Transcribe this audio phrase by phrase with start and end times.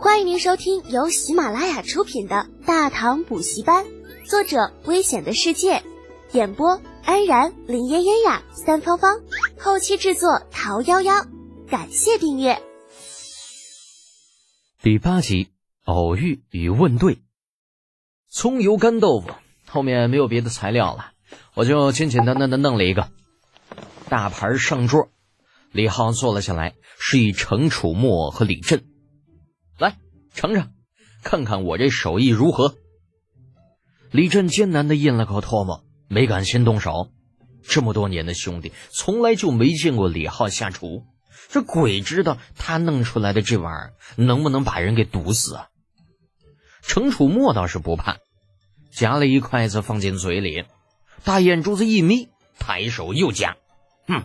[0.00, 3.84] 欢迎您收听由喜马拉雅出品的《大唐补习班》，
[4.24, 5.82] 作者：危险的世界，
[6.30, 9.20] 演播：安然、林嫣嫣呀、三芳芳，
[9.58, 11.26] 后期制作：桃夭夭。
[11.68, 12.62] 感谢订阅。
[14.80, 15.48] 第八集
[15.84, 17.18] 偶遇与问对。
[18.30, 19.30] 葱油干豆腐
[19.66, 21.10] 后面没有别的材料了，
[21.54, 23.08] 我就简简单单的弄了一个
[24.08, 25.08] 大盘上桌。
[25.72, 28.84] 李浩坐了下来，示意程楚墨和李振
[29.78, 29.96] 来
[30.34, 30.72] 尝尝，
[31.22, 32.76] 看看我这手艺如何。
[34.10, 37.10] 李振艰难的咽了口唾沫，没敢先动手。
[37.62, 41.04] 这么多年的兄弟，从来就没见过李浩下厨，
[41.48, 45.68] 这鬼知道他弄出来的这玩意儿能不能把人给毒死啊？
[46.82, 48.16] 程楚墨倒是不怕，
[48.90, 50.64] 夹了一筷子放进嘴里，
[51.24, 53.56] 大眼珠子一眯，抬手又夹，
[54.06, 54.24] 哼。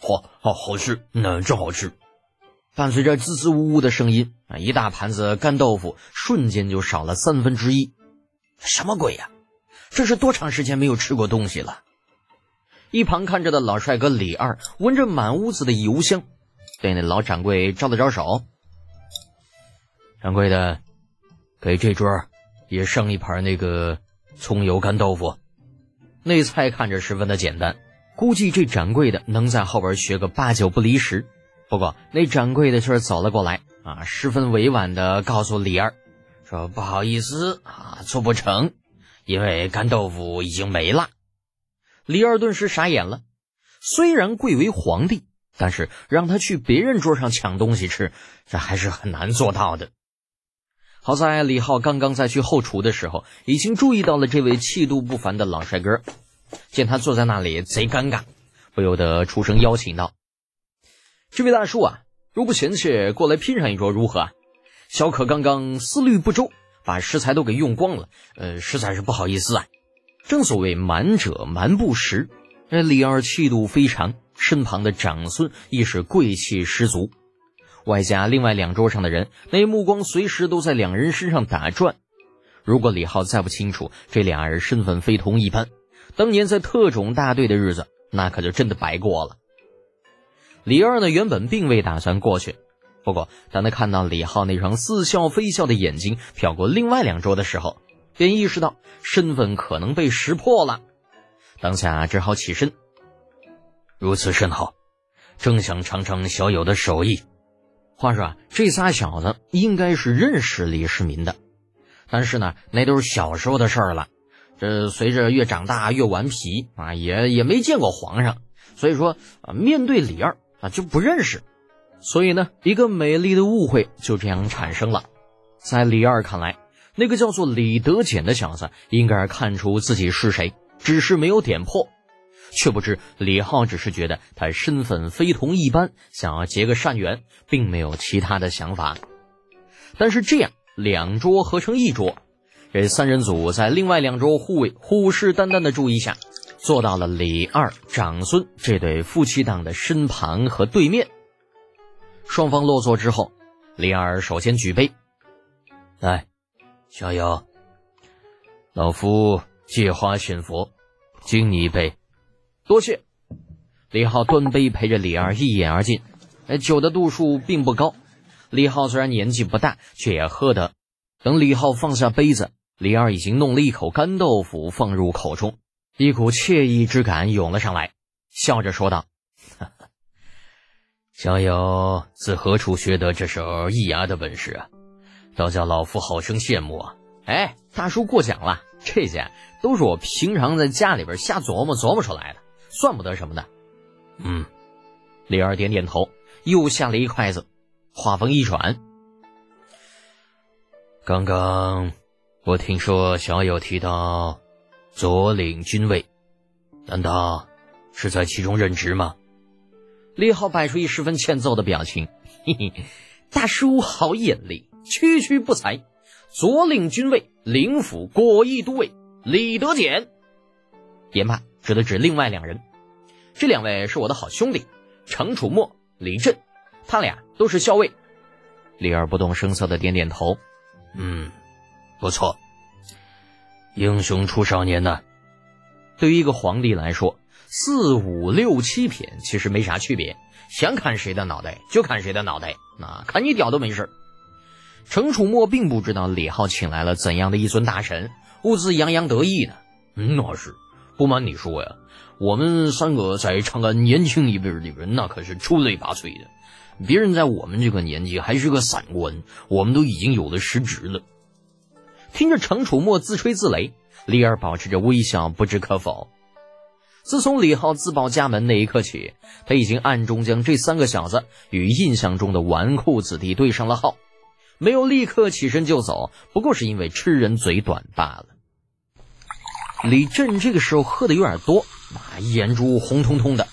[0.00, 1.92] 好，好，好吃，那真好吃。
[2.74, 7.92] 伴随着滋滋呜呜的声音啊，一大盘子干豆腐瞬间就少了三分之一。
[8.58, 9.30] 什么鬼呀？
[9.90, 11.82] 这是多长时间没有吃过东西了？
[12.90, 16.24] 一旁看着的老帅哥李二闻着满屋子的油香，
[16.80, 18.42] 对那老掌柜招了招手
[20.20, 20.80] ：“掌柜的，
[21.60, 22.08] 给这桌
[22.68, 23.98] 也上一盘那个
[24.36, 25.38] 葱油干豆腐。
[26.24, 27.76] 那菜看着十分的简单。”
[28.16, 31.26] 估计这掌柜的能在后边学个八九不离十，
[31.74, 35.92] 不过那掌柜的却走了过来啊，十分委婉的告诉李二，
[36.48, 38.72] 说不好意思啊，做不成，
[39.24, 41.08] 因为干豆腐已经没了。
[42.06, 43.22] 李二顿时傻眼了，
[43.80, 45.24] 虽然贵为皇帝，
[45.58, 48.12] 但是让他去别人桌上抢东西吃，
[48.46, 49.90] 这还是很难做到的。
[51.02, 56.02] 好在李浩刚刚在去后厨的时候，已经注意到了这位气度不凡的老帅哥。
[56.70, 58.20] 见他坐在那里贼尴尬，
[58.74, 60.12] 不由得出声邀请道
[61.36, 64.28] ：“这位大叔啊，如不嫌弃，过来拼上一桌如何？
[64.88, 66.52] 小可刚刚思虑不周，
[66.84, 69.64] 把食材都给用光了，呃，实在是不好意思啊。
[70.28, 72.28] 正所谓满者瞒不实，
[72.70, 77.10] 这李二气度非常，身旁的长孙亦是贵气十足，
[77.84, 81.96] 外加另外两桌上的人，那目光随时都在两人身上打转。
[82.62, 85.66] 如果李浩再不清楚这俩人身份非同一般。”
[86.14, 89.36] 当年在特种大队的日子，那可就真的白过了。
[90.64, 92.56] 李二呢，原本并未打算过去，
[93.04, 97.76] 不过当他看到李浩那双似笑非笑的眼睛瞟过另外两桌的时候，
[98.16, 100.80] 便意识到身份可能被识破了，
[101.60, 102.72] 当下只好起身。
[103.98, 104.72] 如此甚好，
[105.36, 107.20] 正想尝尝小友的手艺。
[107.96, 111.36] 话说啊，这仨小子应该是认识李世民的，
[112.08, 114.08] 但是呢，那都是小时候的事儿了。
[114.58, 118.38] 这随着越长大越顽皮啊，也也没见过皇上，
[118.76, 121.42] 所以说啊，面对李二啊就不认识，
[122.00, 125.04] 所以呢，一个美丽的误会就这样产生了。
[125.58, 126.56] 在李二看来，
[126.94, 131.88] 那个叫做李德俭的小子应该看出自己是谁，只是没有点破，
[132.50, 138.96] 却不知李浩只是觉得他身份非同一般，想要结个善缘，并没有其他的想法。
[139.98, 142.16] 但是这样两桌合成一桌。
[142.72, 146.16] 这三人组在另外两桌护卫虎视眈眈的注意下，
[146.64, 151.10] 坐到了李二长孙这对夫妻档的身旁和对面。
[152.26, 153.32] 双方落座之后，
[153.76, 154.92] 李二首先举杯，
[156.00, 156.24] 来，
[156.88, 157.44] 小友，
[158.72, 160.70] 老夫借花献佛，
[161.20, 161.96] 敬你一杯。
[162.66, 163.02] 多谢。
[163.90, 166.00] 李浩端杯陪着李二一饮而尽。
[166.46, 167.94] 哎，酒的度数并不高，
[168.48, 170.72] 李浩虽然年纪不大，却也喝得。
[171.22, 172.52] 等李浩放下杯子。
[172.78, 175.58] 李二已经弄了一口干豆腐放入口中，
[175.96, 177.92] 一股惬意之感涌了上来，
[178.28, 179.04] 笑着说道
[181.14, 184.66] ：“小友自何处学得这手易牙的本事啊？
[185.36, 186.96] 倒叫老夫好生羡慕啊！”
[187.26, 189.30] 哎，大叔过奖了，这些
[189.62, 192.40] 都是我平常在家里边瞎琢磨琢磨出来的，
[192.70, 193.46] 算不得什么的。
[194.18, 194.44] 嗯，
[195.28, 196.10] 李二点点头，
[196.42, 197.46] 又下了一筷子，
[197.94, 198.80] 话锋一转
[201.06, 201.92] ：“刚刚。”
[202.44, 204.40] 我听说小友提到
[204.94, 206.06] 左领军卫，
[206.86, 207.48] 难道
[207.92, 209.16] 是在其中任职吗？
[210.14, 212.06] 李浩摆出一十分欠揍的表情，
[212.46, 212.72] 嘿嘿，
[213.28, 215.82] 大叔好眼力，区区不才。
[216.30, 218.92] 左领军卫，领府果毅都尉
[219.24, 220.08] 李德俭。
[221.12, 222.60] 言罢，指了指另外两人，
[223.34, 224.64] 这两位是我的好兄弟，
[225.06, 226.38] 程楚墨、李振，
[226.86, 227.90] 他俩都是校尉。
[228.78, 230.38] 李二不动声色的点点头，
[230.96, 231.32] 嗯。
[232.00, 232.36] 不错，
[233.74, 235.00] 英雄出少年呐。
[235.96, 240.16] 对于一个皇帝来说，四五六七品其实没啥区别，
[240.48, 243.90] 想砍谁的脑袋就砍谁的脑袋，啊砍你屌都没事
[244.88, 248.10] 程楚墨并不知道李浩请来了怎样的一尊大神，
[248.42, 249.54] 兀自洋洋得意呢。
[249.94, 250.54] 那是，
[250.96, 251.76] 不瞒你说呀，
[252.18, 256.26] 我们三个在长安年轻一辈里边，那可是出类拔萃的。
[256.86, 261.00] 别人在我们这个年纪还是个散官，我们都已经有了实职了。
[262.14, 263.72] 听着程楚墨自吹自擂，
[264.06, 266.08] 李二保持着微笑，不置可否。
[267.02, 269.14] 自从李浩自报家门那一刻起，
[269.46, 273.96] 他已经暗中将这三个小子与印象中的纨绔子弟对上了号，
[274.58, 278.26] 没有立刻起身就走，不过是因为吃人嘴短罢了。
[279.82, 283.48] 李振这个时候喝的有点多，啊，眼珠红彤彤的。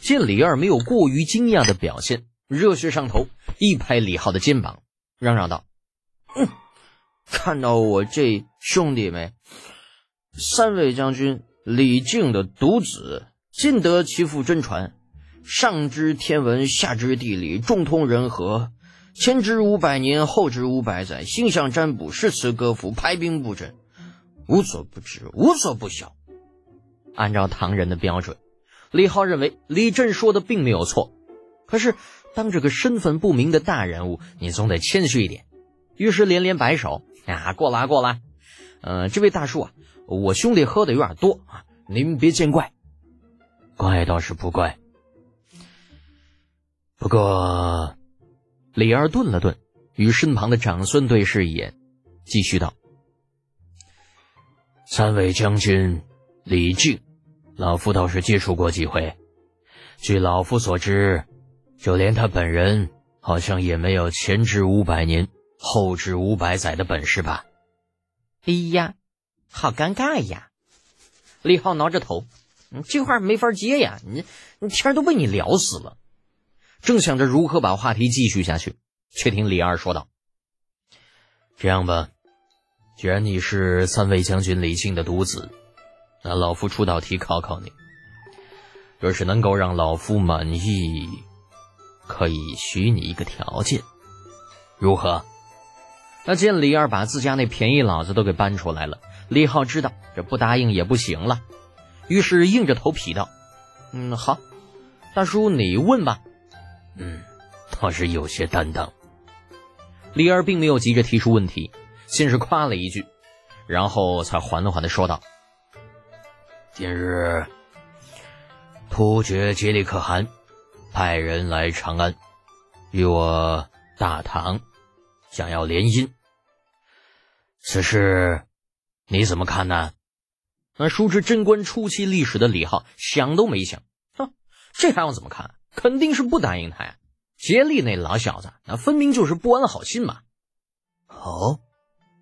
[0.00, 3.28] 见李二没有过于惊讶的表现，热血上头，
[3.58, 4.82] 一拍李浩的肩膀，
[5.20, 5.64] 嚷嚷道
[6.34, 6.48] ：“嗯，
[7.30, 9.32] 看到我这兄弟没？
[10.36, 14.94] 三位将军。”李靖的独子，尽得其父真传，
[15.44, 18.72] 上知天文，下知地理，中通人和，
[19.14, 23.76] 前知五百年，后知五百载，星象占卜，诗词歌赋，排兵布阵，
[24.48, 26.16] 无所不知，无所不晓。
[27.14, 28.36] 按照唐人的标准，
[28.90, 31.12] 李浩认为李振说的并没有错。
[31.68, 31.94] 可是
[32.34, 35.44] 当这个身份不明的大人物，你总得谦虚一点。
[35.96, 38.20] 于是连连摆手：“啊，过来过来，
[38.80, 39.72] 嗯，这位大叔啊。”
[40.08, 42.72] 我兄弟喝的有点多啊，您别见怪。
[43.76, 44.76] 怪倒是不怪，
[46.98, 47.96] 不过
[48.74, 49.56] 李二顿了顿，
[49.94, 51.74] 与身旁的长孙对视一眼，
[52.26, 52.74] 继续道
[54.86, 56.02] ：“三位将军，
[56.44, 57.00] 李靖，
[57.56, 59.16] 老夫倒是接触过几回。
[59.96, 61.24] 据老夫所知，
[61.78, 62.90] 就连他本人，
[63.20, 65.28] 好像也没有前知五百年，
[65.62, 67.44] 后知五百载的本事吧？”
[68.44, 68.94] 哎呀！
[69.54, 70.48] 好尴尬呀！
[71.42, 72.24] 李浩挠着头，
[72.88, 74.00] 这话没法接呀！
[74.04, 74.24] 你
[74.58, 75.98] 你天都被你聊死了。
[76.80, 78.76] 正想着如何把话题继续下去，
[79.10, 80.08] 却听李二说道
[81.58, 82.08] ：“这样吧，
[82.96, 85.50] 既然你是三位将军李靖的独子，
[86.24, 87.70] 那老夫出道题考考你。
[88.98, 91.08] 若是能够让老夫满意，
[92.06, 93.82] 可以许你一个条件，
[94.78, 95.24] 如何？”
[96.24, 98.98] 那见李二把自家那便宜老子都给搬出来了。
[99.28, 101.40] 李浩知道这不答应也不行了，
[102.06, 103.28] 于是硬着头皮道
[103.92, 104.38] ：“嗯，好，
[105.14, 106.20] 大叔你问吧。”
[106.96, 107.22] 嗯，
[107.80, 108.92] 倒是有些担当。
[110.12, 111.72] 李二并没有急着提出问题，
[112.06, 113.06] 先是夸了一句，
[113.66, 115.20] 然后才缓缓的说道
[116.72, 117.46] ：“今日，
[118.90, 120.28] 突厥杰里可汗
[120.92, 122.14] 派人来长安，
[122.90, 123.66] 与我
[123.96, 124.60] 大唐
[125.32, 126.10] 想要联姻，
[127.60, 128.44] 此事。”
[129.10, 129.90] 你怎么看呢？
[130.78, 133.82] 那熟知贞观初期历史的李浩想都没想，
[134.16, 134.32] 哼，
[134.72, 135.54] 这还要怎么看？
[135.74, 136.96] 肯定是不答应他呀！
[137.36, 140.20] 杰利那老小子，那分明就是不安好心嘛！
[141.08, 141.60] 哦，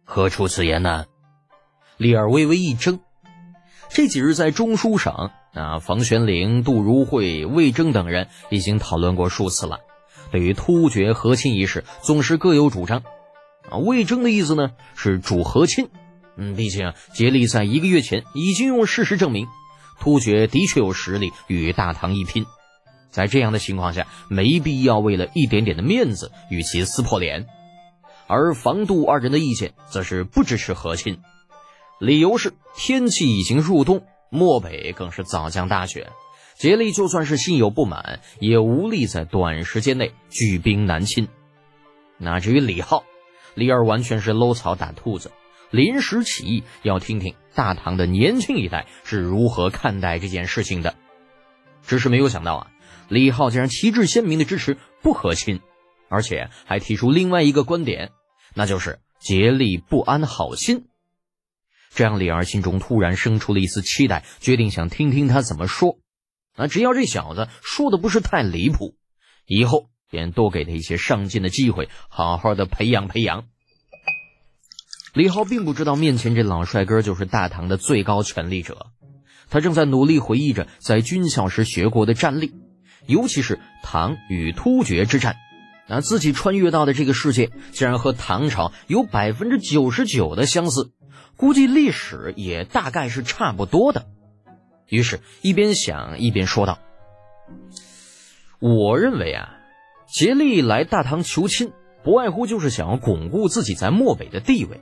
[0.05, 1.07] 何出此言呢？
[1.97, 3.01] 李二微微一怔。
[3.89, 9.81] 这几日在中书省，啊，房玄龄、杜如晦、魏征等人已经讨论过数次了，
[10.31, 13.03] 对于突厥和亲一事，总是各有主张。
[13.71, 15.89] 啊，魏征的意思呢，是主和亲。
[16.37, 19.47] 嗯，毕竟杰利在一个月前已经用事实证明，
[20.01, 22.47] 突厥的确有实力与大唐一拼。
[23.11, 27.47] 在这样的情况下，没必要为了一点点的面子与其撕破脸。
[28.29, 31.19] 而房杜二人的意见则是不支持和亲，
[31.99, 36.09] 理由是天气已经入冬，漠北更是早降大雪，
[36.61, 41.27] 杰力就算是心有不满，也无力在短时间内举兵南侵。
[42.19, 43.03] 那至于李浩，
[43.55, 45.33] 李二完全是搂草打兔子。
[45.71, 50.97] 临时起意要听听大唐的年轻一代是如何看待这件事情的，
[51.83, 52.71] 只是没有想到啊，
[53.09, 55.61] 李浩竟然旗帜鲜明的支持不和亲，
[56.11, 58.11] 而且还提出另外一个观点，
[58.53, 60.89] 那就是竭力不安好心。
[61.95, 65.97] 这让李二心中突然生出了一丝期待，决定想听听他怎么说。
[66.57, 68.97] 啊，只要这小子说的不是太离谱，
[69.47, 73.45] 以后便多给他一些上进的机会，好好的培养培养。
[75.13, 78.87] 李浩并不知道面前这老帅哥就是大唐的最高权力者，
[79.49, 82.53] 他正在努力回忆着在军校时学过的战例，
[83.07, 85.37] 尤其是唐与突厥之战。
[85.89, 90.93] 那自己穿越到的这个世界，竟然和唐朝有百分之九十九的相似，
[91.35, 94.07] 估计历史也大概是差不多的。
[94.91, 96.79] 于是，一边想一边说道
[98.61, 99.57] ：“我认为啊，
[100.13, 104.81] 竭力来大唐求亲，不外乎就是想要巩固自己在漠北的地位。”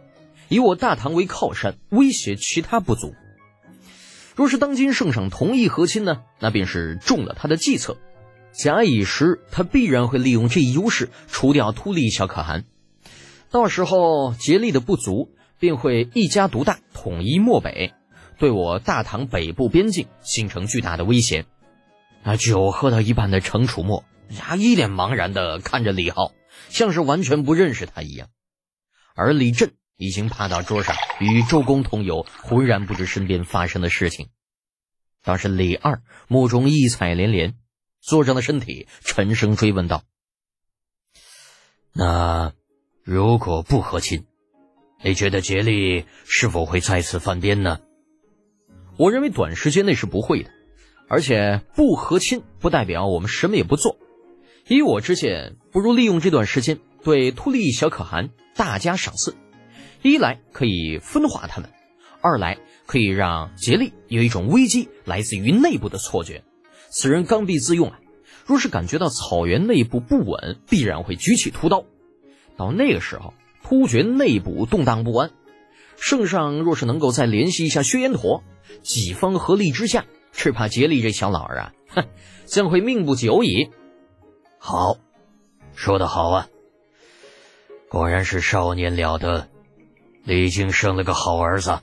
[0.51, 3.13] 以我大唐为靠山，威胁其他部族。
[4.35, 7.99] 若是当今圣上同意和亲呢，那便是中了他的计策。
[8.53, 12.65] 假以时，他必然会利用这一优势除掉突利小可汗。
[13.51, 17.93] 到时候竭力的不足，便会一家独大，统一漠北，
[18.39, 21.45] 对我大唐北部边境形成巨大的威胁。
[22.23, 26.33] 那，酒喝到一半的程楚墨呀，一脸茫然的看着李浩，
[26.69, 28.29] 像是完全不认识他一样。
[29.15, 34.29] 而李振已经趴到桌上，与周公同游，浑然不知身边发生的事情。
[35.25, 37.57] 倒是李二目中异彩连连，
[38.01, 40.05] 坐正了身体，沉声追问道
[41.93, 42.53] ：“那
[43.03, 44.27] 如果不和亲，
[45.03, 47.81] 你觉得竭力是否会再次犯边呢？”
[48.99, 50.51] 我认为短时间内是不会的。
[51.11, 53.97] 而且不和亲不代表我们什么也不做。
[54.67, 59.35] 依我之见，不如利用这段时间对秃利小可汗大加赏赐。
[60.03, 61.71] 一来可以分化他们，
[62.21, 66.45] 二来可以让竭力有一种危机来自于内部的错觉。
[66.91, 67.99] 此人刚愎自用啊，
[68.45, 71.87] 若是感觉到草原内部不稳，必然会举起屠刀。
[72.59, 75.31] 到那个时候，突厥内部动荡不安，
[75.97, 78.45] 圣上若是能够再联系一下薛延陀，
[78.83, 80.05] 几方合力之下。
[80.31, 82.07] 只怕杰力这小老儿啊，哼，
[82.47, 83.71] 将会命不久矣。
[84.59, 84.99] 好，
[85.75, 86.49] 说得好啊！
[87.89, 89.49] 果然是少年了得，
[90.23, 91.81] 李靖生了个好儿子。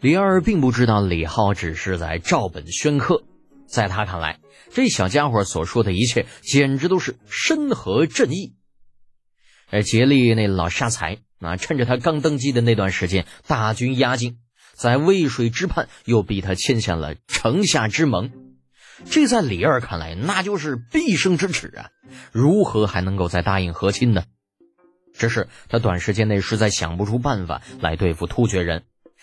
[0.00, 3.24] 李二并不知道李浩只是在照本宣科，
[3.66, 4.38] 在他看来，
[4.70, 8.54] 这小家伙所说的一切简直都是深合朕意。
[9.70, 14.38] 而杰力那老沙才啊，趁着他刚登基的那段时间，大军压境。
[14.76, 18.30] 在渭水之畔，又逼他签下了城下之盟，
[19.06, 21.88] 这在李二看来，那就是毕生之耻啊！
[22.30, 24.24] 如何还能够再答应和亲呢？
[25.14, 28.82] 只是他短时间内实在想不出办法来对付突厥人，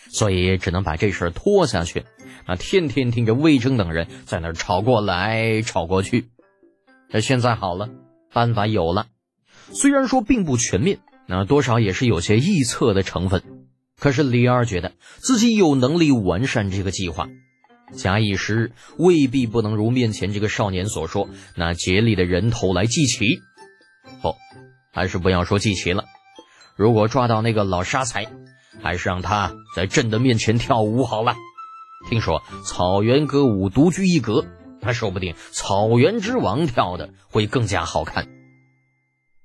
[0.09, 2.03] 所以只能把这事拖下去。
[2.45, 6.29] 啊，天天听着魏征等人在那儿吵过来吵过去。
[7.09, 7.89] 那现在好了，
[8.33, 9.05] 办法有了，
[9.71, 13.43] 虽然说并不全面，那多少也是有些臆测的成分。
[14.03, 17.29] 可是李二觉得自己有能力完善这个计划，
[17.93, 23.39] 假以时日，未必不能如面前这个少年所说，拿竭力的人头来祭旗。
[24.21, 24.35] 不，
[24.91, 26.03] 还是不要说祭旗了。
[26.75, 28.27] 如果抓到那个老沙才，
[28.81, 31.33] 还是让他在朕的面前跳舞好了。
[32.09, 34.45] 听说草原歌舞独具一格，
[34.81, 38.27] 那说不定草原之王跳的会更加好看。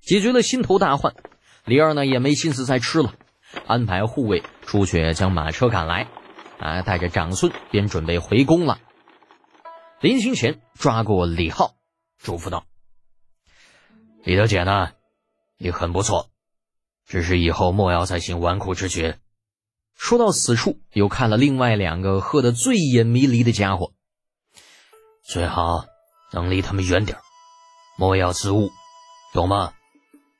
[0.00, 1.14] 解决了心头大患，
[1.64, 3.14] 李二呢也没心思再吃了。
[3.66, 6.08] 安排护卫出去将马车赶来，
[6.58, 8.78] 啊，带着长孙便准备回宫了。
[10.00, 11.74] 临行前抓过李浩，
[12.18, 12.64] 嘱咐道
[14.22, 14.92] ：“李德简呢，
[15.58, 16.30] 你很不错，
[17.06, 19.14] 只是以后莫要再行纨绔之举。”
[19.96, 23.92] 说到此处，又看了另外两个喝得醉眼迷离的家伙，
[25.24, 25.86] 最好
[26.32, 27.18] 能离他们远点
[27.98, 28.70] 莫要自误，
[29.34, 29.72] 懂吗？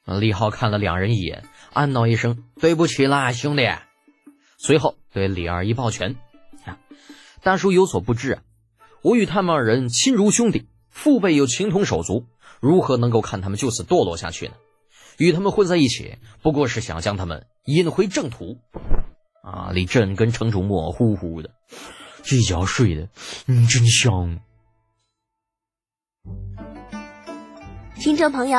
[0.04, 1.44] 李浩看了两人一眼。
[1.78, 3.62] 暗道一声：“对不起啦，兄弟。”
[4.58, 6.16] 随后对李二一抱拳
[7.40, 8.42] ：“大叔有所不知啊，
[9.00, 12.26] 我与他们二人亲如兄弟，父辈又情同手足，
[12.61, 14.54] 如何能够看他们就此堕落下去呢？
[15.18, 18.58] 与他们混在一起，不过是想将他们引回正途。”
[19.44, 19.70] 啊！
[19.73, 21.50] 李振跟程楚墨呼呼的，
[22.25, 23.08] 这觉睡的，
[23.47, 24.40] 嗯，真香。
[28.00, 28.58] 听众朋友。